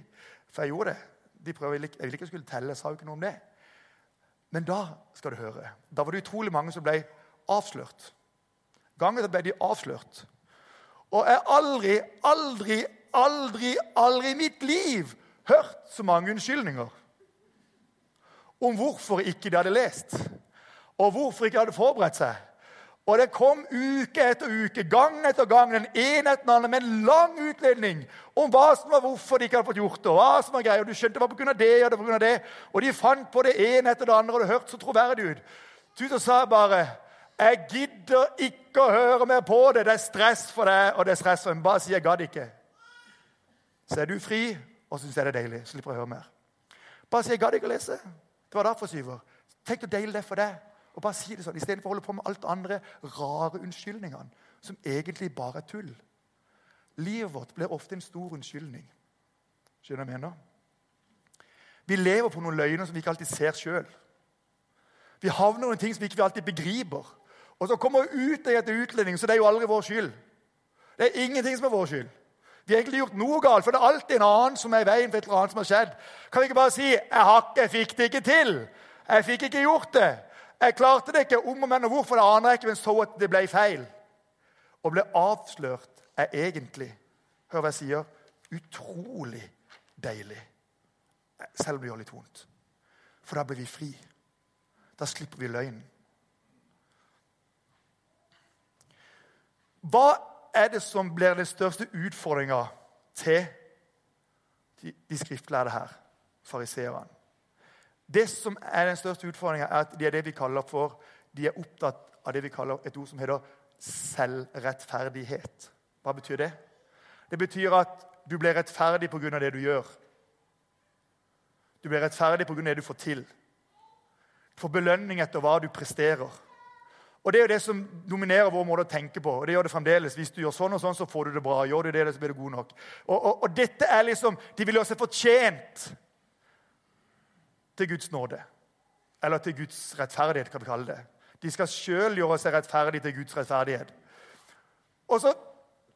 [0.52, 1.00] For jeg gjorde det.
[1.46, 2.70] De prøver, jeg ville ikke skulle telle.
[2.74, 3.34] Jeg sa jo ikke noe om det.
[4.54, 4.84] Men da
[5.18, 7.00] skal du høre, da var det utrolig mange som ble
[7.50, 8.12] avslørt.
[9.02, 10.22] Gangen ble de avslørt.
[11.10, 12.78] Og jeg har aldri, aldri,
[13.14, 15.10] aldri, aldri i mitt liv
[15.50, 17.00] hørt så mange unnskyldninger
[18.64, 20.14] om hvorfor ikke de hadde lest,
[20.98, 22.38] og hvorfor ikke de hadde forberedt seg.
[23.04, 26.86] Og det kom uke etter uke, gang etter gang, den ene etter den andre, med
[26.86, 28.04] en lang utledning
[28.36, 30.10] om hva som var hvorfor de ikke hadde fått gjort det.
[30.10, 31.52] og hva som var greia, og Du skjønte det var pga.
[31.52, 32.42] det og det av det.
[32.72, 35.42] Og de fant på det ene etter det andre, og det hørtes så troverdig ut.
[35.96, 36.86] Tuta sa bare
[37.38, 39.86] jeg gidder ikke å høre mer på det.
[39.86, 41.64] Det er stress for deg, og det er stress for meg.
[41.64, 42.50] Bare si 'jeg gadd ikke'.
[43.86, 44.56] Så er du fri,
[44.90, 45.66] og syns jeg det er deilig.
[45.66, 46.30] Slipper å høre mer.
[47.10, 47.98] Bare si 'jeg gadd ikke å lese'.
[48.48, 49.18] Det var derfor, Syver.
[49.66, 50.54] Tenk å dele det for deg.
[50.94, 54.30] Og bare si det sånn, Istedenfor å holde på med alt andre rare unnskyldningene,
[54.62, 55.96] som egentlig bare er tull.
[56.96, 58.84] Livet vårt blir ofte en stor unnskyldning.
[59.82, 60.32] Skjønner du hva jeg mener?
[61.86, 63.86] Vi lever på noen løgner som vi ikke alltid ser sjøl.
[65.20, 67.04] Vi havner i ting som vi ikke alltid begriper.
[67.58, 70.12] Og så kommer vi ut etter utlending, så det er jo aldri vår skyld.
[70.98, 72.08] Det er ingenting som er vår skyld.
[72.66, 74.88] Vi har egentlig gjort noe galt, for det er alltid en annen som er i
[74.88, 75.96] veien for et eller annet som har skjedd.
[76.32, 78.68] Kan vi ikke bare si 'Jeg, har jeg fikk det ikke til'?
[79.08, 80.18] Jeg fikk ikke gjort det.
[80.60, 81.46] Jeg klarte det ikke.
[81.46, 83.86] Om og men og hvorfor, det aner jeg ikke, men så at det ble feil.
[84.84, 86.90] Å bli avslørt er egentlig,
[87.52, 88.04] hør hva jeg sier,
[88.54, 89.42] utrolig
[89.96, 90.40] deilig.
[91.54, 92.44] Selv om det gjør litt vondt.
[93.24, 93.90] For da blir vi fri.
[94.98, 95.82] Da slipper vi løgnen.
[99.84, 100.06] Hva
[100.56, 102.62] er det som blir den største utfordringa
[103.18, 103.42] til
[104.80, 105.92] de, de skriftlærde her,
[106.42, 107.10] fariseerne?
[108.14, 111.00] Det som er den største utfordringa, er at de er det vi kaller for
[111.36, 113.40] De er opptatt av det vi kaller et ord som heter
[113.82, 115.73] selvrettferdighet.
[116.04, 116.50] Hva betyr det?
[117.30, 119.38] Det betyr at du blir rettferdig pga.
[119.38, 119.86] det du gjør.
[121.82, 122.62] Du blir rettferdig pga.
[122.62, 123.24] det du får til.
[124.54, 126.30] Du får belønning etter hva du presterer.
[127.24, 129.30] Og Det er jo det som dominerer vår måte å tenke på.
[129.30, 130.14] og det gjør det fremdeles.
[130.14, 131.64] Hvis du gjør sånn og sånn, så får du det bra.
[131.64, 132.72] Gjør du det, så blir du god nok.
[133.06, 135.94] Og, og, og dette er liksom, De vil gjøre seg fortjent
[137.76, 138.42] til Guds nåde.
[139.22, 140.98] Eller til Guds rettferdighet, kan vi kalle det.
[141.42, 143.94] De skal sjøl gjøre seg rettferdig til Guds rettferdighet.
[145.08, 145.32] Og så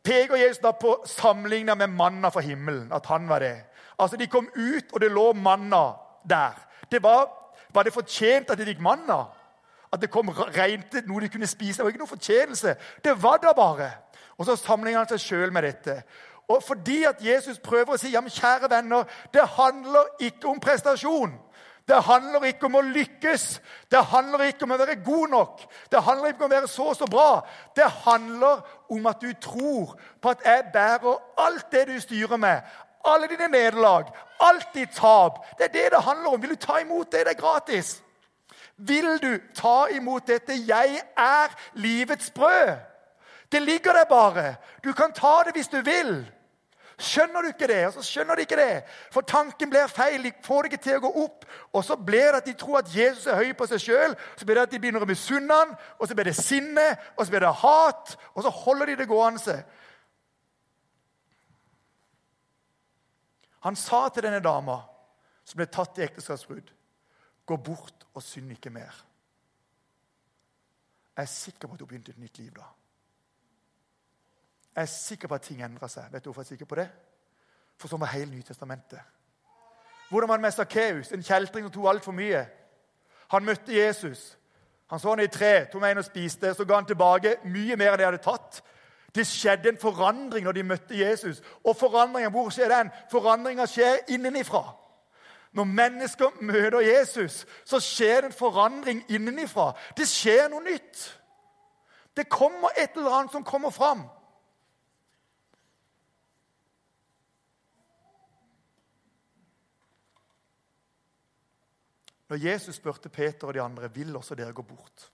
[0.04, 2.92] peker Jesus da på sammenligna med manna fra himmelen.
[2.92, 3.56] At han var det.
[3.98, 5.92] Altså, De kom ut, og det lå manna
[6.28, 6.54] der.
[6.90, 7.28] Det var,
[7.74, 9.24] var det fortjent at de fikk manna?
[9.92, 11.78] At det kom rent noe de kunne spise?
[11.78, 12.74] Det var ikke noe fortjenelse.
[13.04, 13.90] Det var da bare.
[14.38, 16.02] Og så sammenligner han seg sjøl med dette.
[16.48, 20.60] Og fordi at Jesus prøver å si ja, men kjære venner, det handler ikke om
[20.60, 21.34] prestasjon.
[21.88, 23.44] Det handler ikke om å lykkes.
[23.90, 25.62] Det handler ikke om å være god nok.
[25.90, 27.30] Det handler ikke om å være så og så bra.
[27.76, 28.60] Det handler
[28.92, 32.60] om at du tror på at jeg bærer alt det du styrer med.
[33.08, 35.40] Alle dine nederlag, alt ditt tap.
[35.56, 36.42] Det er det det handler om.
[36.42, 37.24] Vil du ta imot det?
[37.24, 37.96] Det er gratis.
[38.76, 40.54] Vil du ta imot dette?
[40.68, 42.76] Jeg er livets brød.
[43.52, 44.54] Det ligger der bare.
[44.84, 46.32] Du kan ta det hvis du vil.
[46.98, 47.82] Skjønner du ikke det?
[47.86, 48.82] Og så skjønner de ikke det.
[49.14, 50.24] For tanken blir feil.
[50.24, 51.44] De får det ikke til å gå opp.
[51.70, 54.16] Og så blir det at de tror at Jesus er høy på seg sjøl.
[54.34, 57.22] Så blir det at de begynner å misunne han, og så blir det sinne, og
[57.22, 58.16] så blir det hat.
[58.34, 59.60] Og så holder de det gående.
[63.68, 64.80] Han sa til denne dama
[65.46, 66.74] som ble tatt i ekteskapsbrudd,
[67.48, 69.04] gå bort og synd ikke mer.
[71.14, 72.66] Jeg er sikker på at hun begynte et nytt liv da.
[74.78, 76.04] Jeg er sikker på at ting endrer seg.
[76.12, 76.84] Vet du hvorfor jeg er sikker på det?
[77.82, 79.00] For sånn var hele Nytestamentet.
[80.06, 82.44] Hvordan var det med Sakkeus, en kjeltring som tok altfor mye?
[83.32, 84.36] Han møtte Jesus.
[84.86, 86.52] Han så han i tre, tok med en og spiste.
[86.54, 88.60] Så ga han tilbake mye mer enn de hadde tatt.
[89.18, 91.40] Det skjedde en forandring når de møtte Jesus.
[91.64, 92.92] Og forandringen, hvor skjer den?
[93.10, 94.62] Forandringa skjer innenifra.
[95.58, 99.72] Når mennesker møter Jesus, så skjer det en forandring innenifra.
[99.98, 101.02] Det skjer noe nytt.
[102.14, 104.06] Det kommer et eller annet som kommer fram.
[112.28, 115.12] Når Jesus spurte Peter og de andre vil også dere gå bort,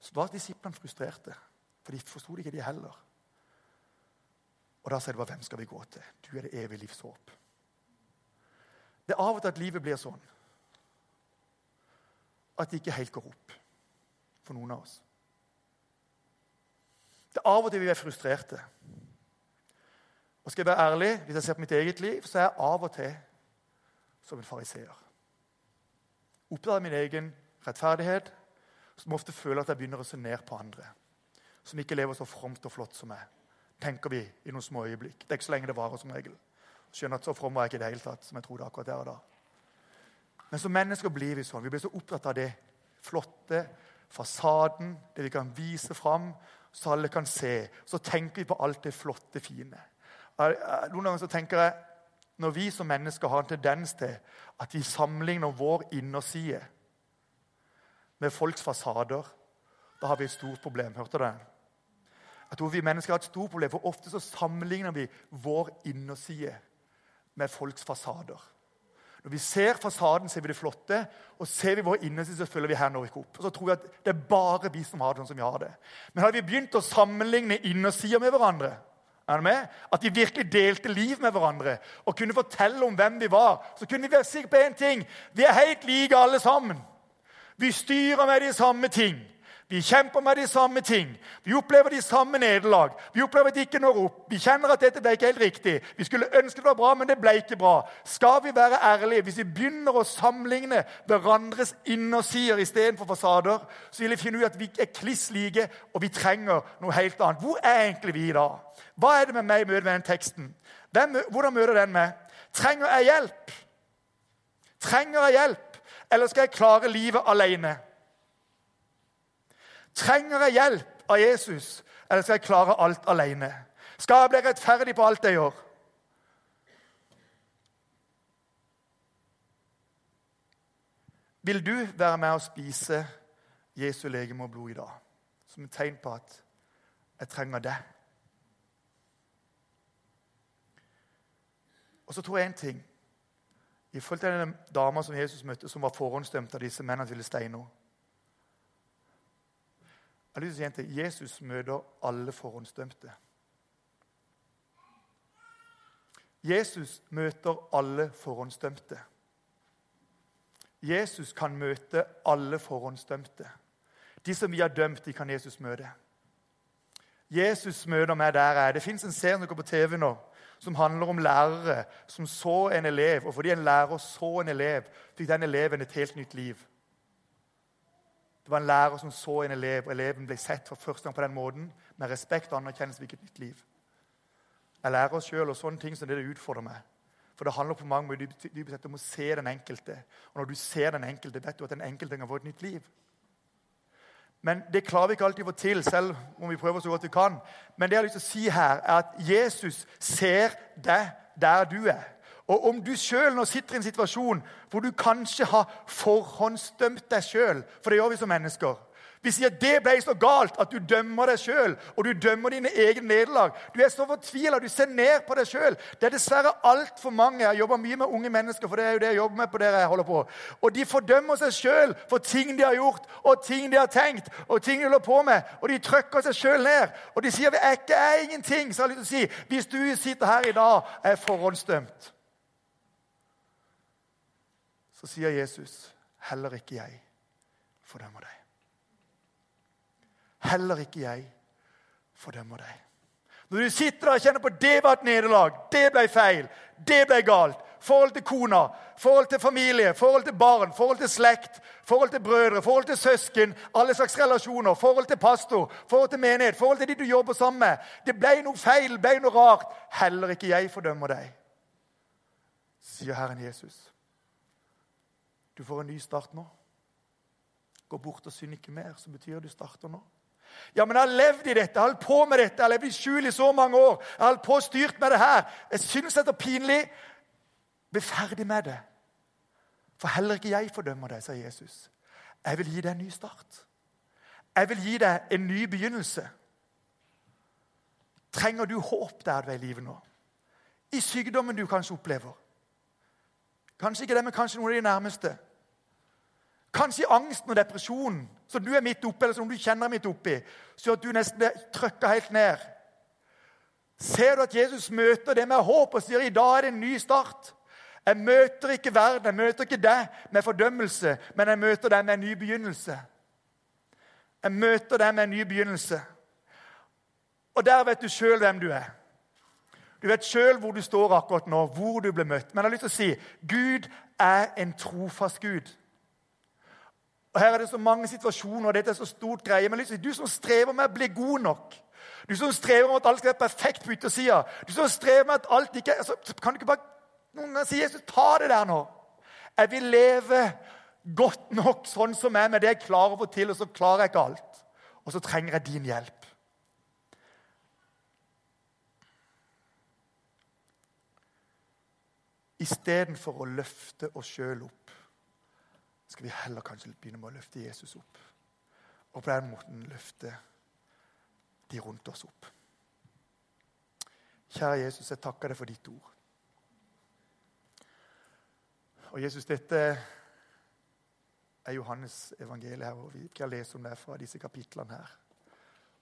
[0.00, 1.34] så var disiplene frustrerte.
[1.82, 3.04] For de forsto ikke, de heller.
[4.82, 6.02] Og da sa de bare hvem skal vi gå til?
[6.26, 7.30] Du er det evige livs håp.
[9.06, 10.20] Det er av og til at livet blir sånn
[12.60, 13.52] at det ikke helt går opp
[14.44, 14.98] for noen av oss.
[17.32, 18.58] Det er av og til vi er frustrerte.
[20.44, 22.58] Og skal jeg være ærlig, Hvis jeg ser på mitt eget liv, så er jeg
[22.58, 23.16] av og til
[24.22, 25.09] som en fariseer
[26.50, 27.32] av min egen
[27.66, 28.32] rettferdighet,
[28.96, 30.84] som ofte føler at jeg begynner å se ned på andre.
[31.64, 33.22] Som ikke lever så fromt og flott som meg,
[33.80, 35.22] tenker vi i noen små øyeblikk.
[35.22, 36.34] Det er ikke så lenge det varer, som regel.
[36.92, 38.90] Skjønner at så from var jeg ikke i det hele tatt, som jeg trodde akkurat
[38.90, 39.16] der og da.
[40.50, 41.62] Men som mennesker blir vi sånn.
[41.62, 42.48] Vi blir så opptatt av det
[43.06, 43.62] flotte,
[44.10, 46.32] fasaden, det vi kan vise fram,
[46.72, 47.70] så alle kan se.
[47.86, 49.78] Så tenker vi på alt det flotte, fine.
[50.40, 51.72] Noen ganger så tenker jeg
[52.40, 54.16] når vi som mennesker har en tendens til
[54.60, 56.60] at vi sammenligner vår innerside
[58.20, 59.22] med folks fasader,
[60.00, 60.94] da har vi et stort problem.
[60.96, 61.34] Hørte du det?
[62.50, 66.56] Jeg tror vi mennesker har et stort problem, for ofte så sammenligner vi vår innerside
[67.34, 68.40] med folks fasader.
[69.24, 71.06] Når vi ser fasaden, ser vi det flotte,
[71.38, 73.38] og ser vi vår innerside, så følger vi her når ikke opp.
[73.38, 75.44] Og så tror vi at det er bare vi som har det sånn som vi
[75.44, 75.72] har det.
[76.12, 78.72] Men hadde vi begynt å sammenligne innersida med hverandre,
[79.36, 79.66] er med?
[79.92, 83.74] At de virkelig delte liv med hverandre og kunne fortelle om hvem vi var.
[83.78, 85.06] Så kunne vi være sikre på én ting.
[85.32, 86.78] Vi er helt like alle sammen.
[87.56, 89.16] Vi styrer med de samme ting.
[89.70, 91.08] Vi kjemper med de samme ting.
[91.44, 92.90] Vi opplever de samme nederlag.
[93.14, 94.16] Vi opplever at det ikke når opp.
[94.30, 95.74] Vi kjenner at dette ble ikke helt riktig.
[95.96, 97.76] Vi skulle ønske det var bra, men det ble ikke bra.
[98.04, 104.10] Skal vi være ærlige, hvis vi begynner å sammenligne hverandres innersider istedenfor fasader, så vil
[104.10, 107.44] vi finne ut at vi er kliss like, og vi trenger noe helt annet.
[107.44, 108.48] Hvor er egentlig vi da?
[108.98, 110.48] Hva er det med meg i møte med den teksten?
[110.90, 112.18] Hvem, hvordan møter den meg?
[112.52, 113.54] Trenger jeg hjelp?
[114.82, 115.78] Trenger jeg hjelp,
[116.10, 117.76] eller skal jeg klare livet alene?
[119.94, 123.50] Trenger jeg hjelp av Jesus, eller skal jeg klare alt alene?
[123.98, 125.58] Skal jeg bli rettferdig på alt jeg gjør?
[131.42, 133.06] Vil du være med og spise
[133.76, 134.90] Jesu legeme og blod i dag?
[135.46, 136.42] Som et tegn på at
[137.20, 137.76] jeg trenger det.
[142.06, 142.86] Og så tror jeg en ting.
[143.92, 147.24] I forhold til den dama som Jesus møtte, som var forhåndsdømt av disse mennene til
[147.24, 147.58] steine
[150.34, 150.90] Jeg har lyst til å si en ting.
[150.98, 153.10] Jesus møter alle forhåndsdømte.
[156.42, 158.98] Jesus møter alle forhåndsdømte.
[160.82, 163.48] Jesus kan møte alle forhåndsdømte.
[164.26, 165.90] De som vi har dømt, de kan Jesus møte.
[167.30, 168.72] Jesus møter meg der jeg er.
[168.72, 170.14] Det fins en serie på TV nå,
[170.58, 173.26] som handler om lærere som så en elev.
[173.26, 174.82] Og fordi en lærer så en elev,
[175.16, 176.56] fikk den eleven et helt nytt liv.
[178.50, 181.14] Det var en lærer som så en elev, og eleven ble sett for første gang
[181.14, 181.68] på den måten.
[181.96, 183.60] Med respekt og anerkjennelse fikk et nytt liv.
[184.82, 186.80] Jeg lærer oss sjøl, og sånne ting som det, det utfordrer meg.
[187.38, 190.00] For det handler på mange måter dypest sett om å se den enkelte.
[190.32, 192.66] Og når du ser den enkelte, vet du at den enkelte kan få et nytt
[192.66, 192.90] liv.
[194.42, 197.06] Men det klarer vi ikke alltid å få til, selv om vi prøver så godt
[197.06, 197.38] vi kan.
[197.78, 201.70] Men det jeg har lyst til å si her, er at Jesus ser deg der
[201.70, 202.02] du er.
[202.50, 207.26] Og om du sjøl nå sitter i en situasjon hvor du kanskje har forhåndsdømt deg
[207.26, 208.78] sjøl, for det gjør vi som mennesker
[209.22, 212.54] vi sier at det ble så galt at du dømmer deg sjøl og du dømmer
[212.54, 213.50] dine egne nederlag.
[213.74, 215.76] Du er så fortvila, du ser ned på deg sjøl.
[216.00, 217.44] Det er dessverre altfor mange.
[217.44, 219.60] Jeg jobber mye med unge mennesker, for det er jo det jeg jobber med på
[219.60, 220.22] det jeg holder på.
[220.62, 224.30] Og de fordømmer seg sjøl for ting de har gjort, og ting de har tenkt,
[224.48, 225.52] og ting de holder på med.
[225.60, 226.96] Og de trykker seg sjøl ned.
[227.14, 228.72] Og de sier at er ikke er ingenting.
[228.74, 232.12] Så jeg har lyst til å si hvis du sitter her i dag, er forhåndsdømt,
[235.00, 235.94] så sier Jesus
[236.28, 236.98] heller ikke jeg
[237.88, 238.36] fordømmer deg.
[240.50, 241.24] Heller ikke jeg
[242.20, 242.76] fordømmer deg.
[243.48, 246.46] Når du sitter der og kjenner på det var et nederlag, det ble feil,
[246.86, 248.66] det ble galt Forhold til kona,
[248.98, 253.54] forhold til familie, forhold til barn, forhold til slekt, forhold til brødre, forhold til søsken,
[253.74, 257.60] alle slags relasjoner, forhold til pastor, forhold til menighet, forhold til de du jobber sammen
[257.60, 257.76] med.
[258.06, 259.64] Det ble noe feil, ble noe rart.
[259.96, 261.32] Heller ikke jeg fordømmer deg,
[262.84, 263.80] sier Herren Jesus.
[265.60, 266.46] Du får en ny start nå.
[267.88, 269.98] Gå bort og synd ikke mer, så betyr det du starter nå.
[270.76, 272.70] Ja, men jeg har levd i dette, jeg har holdt på med dette, jeg har
[272.72, 273.98] levd i skjul i så mange år.
[274.00, 275.42] Jeg har holdt på og styrt med det her.
[275.70, 276.78] Jeg syns det er pinlig.
[277.92, 278.78] Bli ferdig med det.
[280.00, 281.90] For heller ikke jeg fordømmer deg, sa Jesus.
[282.44, 283.60] Jeg vil gi deg en ny start.
[284.56, 286.24] Jeg vil gi deg en ny begynnelse.
[288.32, 289.98] Trenger du håp der du er i livet nå?
[290.96, 292.32] I sykdommen du kanskje opplever.
[293.76, 295.36] Kanskje ikke det, men kanskje noen av de nærmeste.
[296.74, 300.36] Kanskje angsten og depresjonen som du er midt oppi, eller som du kjenner midt oppi,
[300.76, 302.62] så at du nesten blir trøkka helt ned.
[304.00, 306.80] Ser du at Jesus møter det med håp og sier i dag er det en
[306.80, 307.54] ny start?
[308.06, 312.14] Jeg møter ikke verden, jeg møter ikke deg med fordømmelse, men jeg møter deg med
[312.14, 312.96] en ny begynnelse.
[314.42, 316.00] Jeg møter deg med en ny begynnelse.
[317.54, 318.88] Og der vet du sjøl hvem du er.
[320.02, 322.54] Du vet sjøl hvor du står akkurat nå, hvor du ble møtt.
[322.54, 323.10] Men jeg har lyst til å si
[323.48, 325.68] Gud er en trofast Gud.
[327.34, 329.68] Og Her er det så mange situasjoner, og dette er så stort greie.
[329.68, 331.76] Men liksom, du som strever med å bli god nok,
[332.28, 335.34] du som strever med at alt skal være perfekt på yttersida, du som strever med
[335.34, 336.86] at alt ikke altså, Kan du ikke bare
[337.34, 338.80] noen ganger si Jesus, ta det der nå?
[339.58, 340.40] Jeg vil leve
[341.16, 344.04] godt nok sånn som jeg med det jeg klarer å få til, og så klarer
[344.04, 344.64] jeg ikke alt.
[345.04, 346.26] Og så trenger jeg din hjelp.
[352.60, 354.79] Istedenfor å løfte oss sjøl opp
[356.10, 358.18] skal vi heller kanskje begynne med å løfte Jesus opp.
[359.12, 360.32] Og på den måten løfte
[361.70, 362.48] de rundt oss opp.
[364.50, 366.08] Kjære Jesus, jeg takker deg for ditt ord.
[369.10, 369.78] Og Jesus, dette
[371.64, 375.16] er Johannes evangeliet her, og vi kan lese om det fra disse kapitlene her.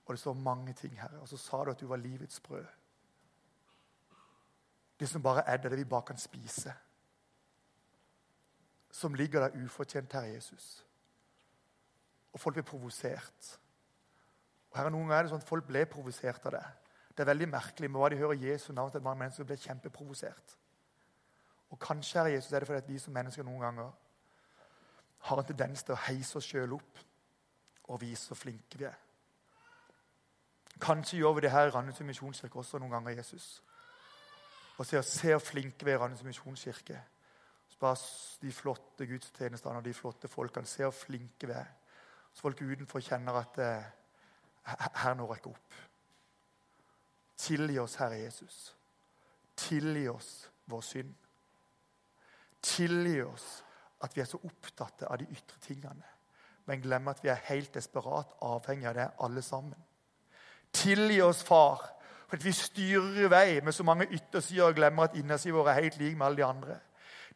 [0.07, 1.19] Og det står mange ting her.
[1.21, 2.65] Og så sa du at du var livets brød.
[5.01, 6.73] Det som bare er det, det vi bare kan spise
[8.99, 10.85] som ligger der ufortjent, Herre Jesus.
[12.33, 13.59] og folk blir provosert.
[14.71, 16.65] Og her er Noen ganger er det sånn at folk ble provosert av det.
[17.17, 20.55] Det er veldig merkelig med hva de hører Jesu navn til mange mennesker blir kjempeprovosert.
[21.71, 23.91] Og kanskje herre Jesus er det fordi at vi som mennesker noen ganger
[25.29, 27.03] har en tendens til å heise oss sjøl opp
[27.89, 28.99] og vise så flinke vi er.
[30.79, 33.63] Kanskje gjør vi det her i Randesund misjonskirke også noen ganger, Jesus.
[34.79, 37.01] Og sier se hvor flinke vi er i Randesund misjonskirke.
[37.79, 37.97] Bare
[38.43, 40.67] de flotte gudstjenestene og de flotte folkene.
[40.67, 41.71] Se hvor flinke vi er.
[42.33, 43.87] Så folk utenfor kjenner at eh,
[45.03, 45.79] her når jeg opp.
[47.39, 48.59] Tilgi oss, Herre Jesus.
[49.57, 50.31] Tilgi oss
[50.67, 51.15] vår synd.
[52.63, 53.49] Tilgi oss
[54.03, 56.07] at vi er så opptatt av de ytre tingene,
[56.67, 59.79] men glemmer at vi er helt desperat avhengig av det, alle sammen.
[60.75, 61.83] Tilgi oss, far,
[62.29, 65.73] for at vi styrer i vei med så mange yttersider og glemmer at innersiden vår
[65.73, 66.79] er helt lik med alle de andre.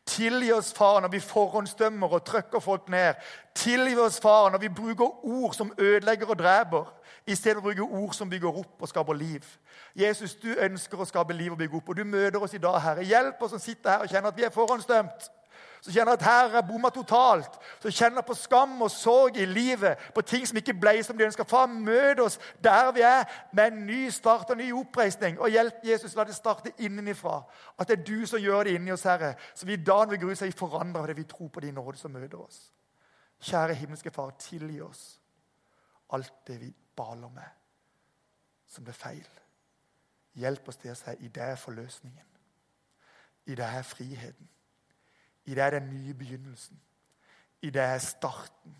[0.06, 3.14] Tilgi oss, far, når vi forhåndsdømmer og trykker folk ned.
[3.54, 6.88] Tilgi oss, far, når vi bruker ord som ødelegger og dreper,
[7.26, 9.44] i stedet for å bruke ord som bygger opp og skaper liv.
[9.94, 12.80] Jesus, du ønsker å skape liv og bygge opp, og du møter oss i dag,
[12.82, 13.06] Herre.
[13.06, 15.30] Hjelp oss som sitter her og kjenner at vi er forhåndsdømt
[15.82, 19.98] som kjenner at her er bomma totalt, som kjenner på skam og sorg i livet,
[20.14, 21.42] på ting som ikke ble som de ønska.
[21.48, 25.40] Far, møt oss der vi er, med en ny start og ny oppreisning.
[25.42, 27.40] Og hjelp Jesus, la det starte innenifra.
[27.74, 29.34] At det er du som gjør det inni oss, Herre.
[29.54, 32.14] Så vi i dag ved Gud forandre av fordi vi tror på din nåde som
[32.14, 32.70] møter oss.
[33.42, 35.18] Kjære himmelske Far, tilgi oss
[36.12, 37.58] alt det vi baler med
[38.68, 39.26] som ble feil.
[40.38, 42.28] Hjelp oss til å si i det er forløsningen.
[43.50, 44.48] I det er friheten.
[45.44, 46.80] I det er den nye begynnelsen.
[47.62, 48.76] I det er starten.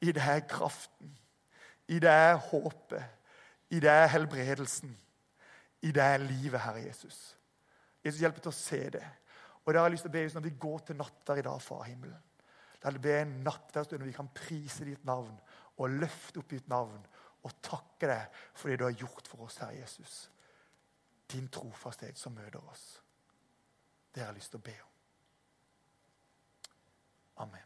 [0.00, 1.18] I det er kraften.
[1.88, 3.04] I det er håpet.
[3.70, 4.96] I det er helbredelsen.
[5.82, 7.36] I det er livet, Herre Jesus.
[8.04, 9.04] Jesus hjelper til å se det.
[9.64, 11.62] Og det har jeg lyst til å be Når vi går til nattverd i dag,
[11.62, 12.22] Far himmelen,
[12.82, 15.34] la det bli en nattverdstund når vi kan prise ditt navn
[15.76, 17.00] og løfte opp ditt navn
[17.42, 20.30] og takke deg for det du har gjort for oss, Herre Jesus.
[21.32, 22.84] Din trofasthet som møter oss.
[24.14, 24.95] Det har jeg lyst til å be om.
[27.38, 27.60] Amen.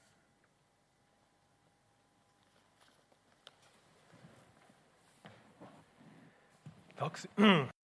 [6.98, 7.70] Takk.